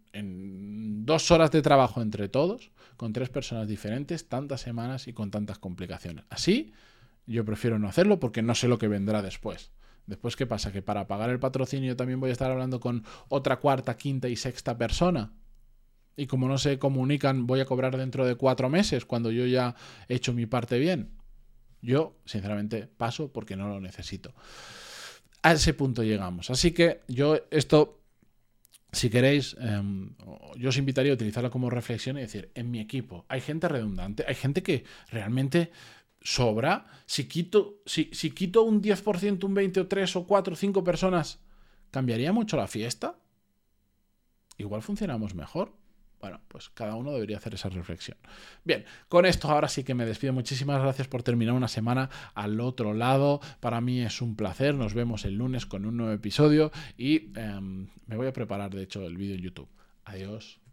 dos 1.04 1.30
horas 1.30 1.50
de 1.50 1.62
trabajo 1.62 2.02
entre 2.02 2.28
todos, 2.28 2.70
con 2.96 3.12
tres 3.12 3.28
personas 3.28 3.66
diferentes, 3.66 4.28
tantas 4.28 4.60
semanas 4.60 5.08
y 5.08 5.12
con 5.12 5.30
tantas 5.30 5.58
complicaciones. 5.58 6.24
Así, 6.30 6.72
yo 7.26 7.44
prefiero 7.44 7.78
no 7.78 7.88
hacerlo 7.88 8.20
porque 8.20 8.42
no 8.42 8.54
sé 8.54 8.68
lo 8.68 8.78
que 8.78 8.88
vendrá 8.88 9.22
después. 9.22 9.70
Después, 10.10 10.34
¿qué 10.34 10.44
pasa? 10.46 10.72
Que 10.72 10.82
para 10.82 11.06
pagar 11.06 11.30
el 11.30 11.38
patrocinio 11.38 11.96
también 11.96 12.18
voy 12.18 12.30
a 12.30 12.32
estar 12.32 12.50
hablando 12.50 12.80
con 12.80 13.04
otra 13.28 13.60
cuarta, 13.60 13.96
quinta 13.96 14.28
y 14.28 14.34
sexta 14.34 14.76
persona. 14.76 15.32
Y 16.16 16.26
como 16.26 16.48
no 16.48 16.58
se 16.58 16.80
comunican, 16.80 17.46
voy 17.46 17.60
a 17.60 17.64
cobrar 17.64 17.96
dentro 17.96 18.26
de 18.26 18.34
cuatro 18.34 18.68
meses 18.68 19.06
cuando 19.06 19.30
yo 19.30 19.46
ya 19.46 19.76
he 20.08 20.16
hecho 20.16 20.32
mi 20.32 20.46
parte 20.46 20.78
bien. 20.80 21.12
Yo, 21.80 22.16
sinceramente, 22.26 22.88
paso 22.88 23.32
porque 23.32 23.56
no 23.56 23.68
lo 23.68 23.80
necesito. 23.80 24.34
a 25.42 25.52
ese 25.52 25.72
punto 25.72 26.02
llegamos. 26.02 26.50
Así 26.50 26.72
que 26.72 27.00
yo 27.08 27.38
esto, 27.50 28.02
si 28.92 29.08
queréis, 29.08 29.56
em, 29.58 30.14
yo 30.56 30.68
os 30.68 30.76
invitaría 30.76 31.12
a 31.12 31.14
utilizarlo 31.14 31.50
como 31.50 31.70
reflexión 31.70 32.18
y 32.18 32.22
decir, 32.22 32.50
en 32.54 32.70
mi 32.70 32.80
equipo 32.80 33.24
hay 33.28 33.40
gente 33.40 33.66
redundante, 33.68 34.24
hay 34.28 34.34
gente 34.34 34.62
que 34.62 34.84
realmente 35.08 35.70
sobra. 36.20 36.86
Si 37.06 37.28
quito, 37.28 37.82
si, 37.86 38.10
si 38.12 38.30
quito 38.30 38.62
un 38.62 38.82
10%, 38.82 39.44
un 39.44 39.54
20 39.54 39.80
o 39.80 39.86
3 39.86 40.16
o 40.16 40.26
4 40.26 40.52
o 40.52 40.56
5 40.56 40.84
personas, 40.84 41.40
¿cambiaría 41.90 42.32
mucho 42.32 42.56
la 42.56 42.66
fiesta? 42.66 43.16
Igual 44.58 44.82
funcionamos 44.82 45.34
mejor. 45.34 45.80
Bueno, 46.20 46.38
pues 46.48 46.68
cada 46.68 46.96
uno 46.96 47.12
debería 47.12 47.38
hacer 47.38 47.54
esa 47.54 47.70
reflexión. 47.70 48.18
Bien, 48.62 48.84
con 49.08 49.24
esto 49.24 49.48
ahora 49.48 49.68
sí 49.68 49.84
que 49.84 49.94
me 49.94 50.04
despido. 50.04 50.34
Muchísimas 50.34 50.82
gracias 50.82 51.08
por 51.08 51.22
terminar 51.22 51.54
una 51.54 51.68
semana 51.68 52.10
al 52.34 52.60
otro 52.60 52.92
lado. 52.92 53.40
Para 53.60 53.80
mí 53.80 54.02
es 54.02 54.20
un 54.20 54.36
placer. 54.36 54.74
Nos 54.74 54.92
vemos 54.92 55.24
el 55.24 55.36
lunes 55.36 55.64
con 55.64 55.86
un 55.86 55.96
nuevo 55.96 56.12
episodio 56.12 56.72
y 56.98 57.32
em, 57.38 57.88
me 58.06 58.16
voy 58.16 58.26
a 58.26 58.34
preparar, 58.34 58.74
de 58.74 58.82
hecho, 58.82 59.06
el 59.06 59.16
vídeo 59.16 59.34
en 59.34 59.40
YouTube. 59.40 59.68
Adiós. 60.04 60.60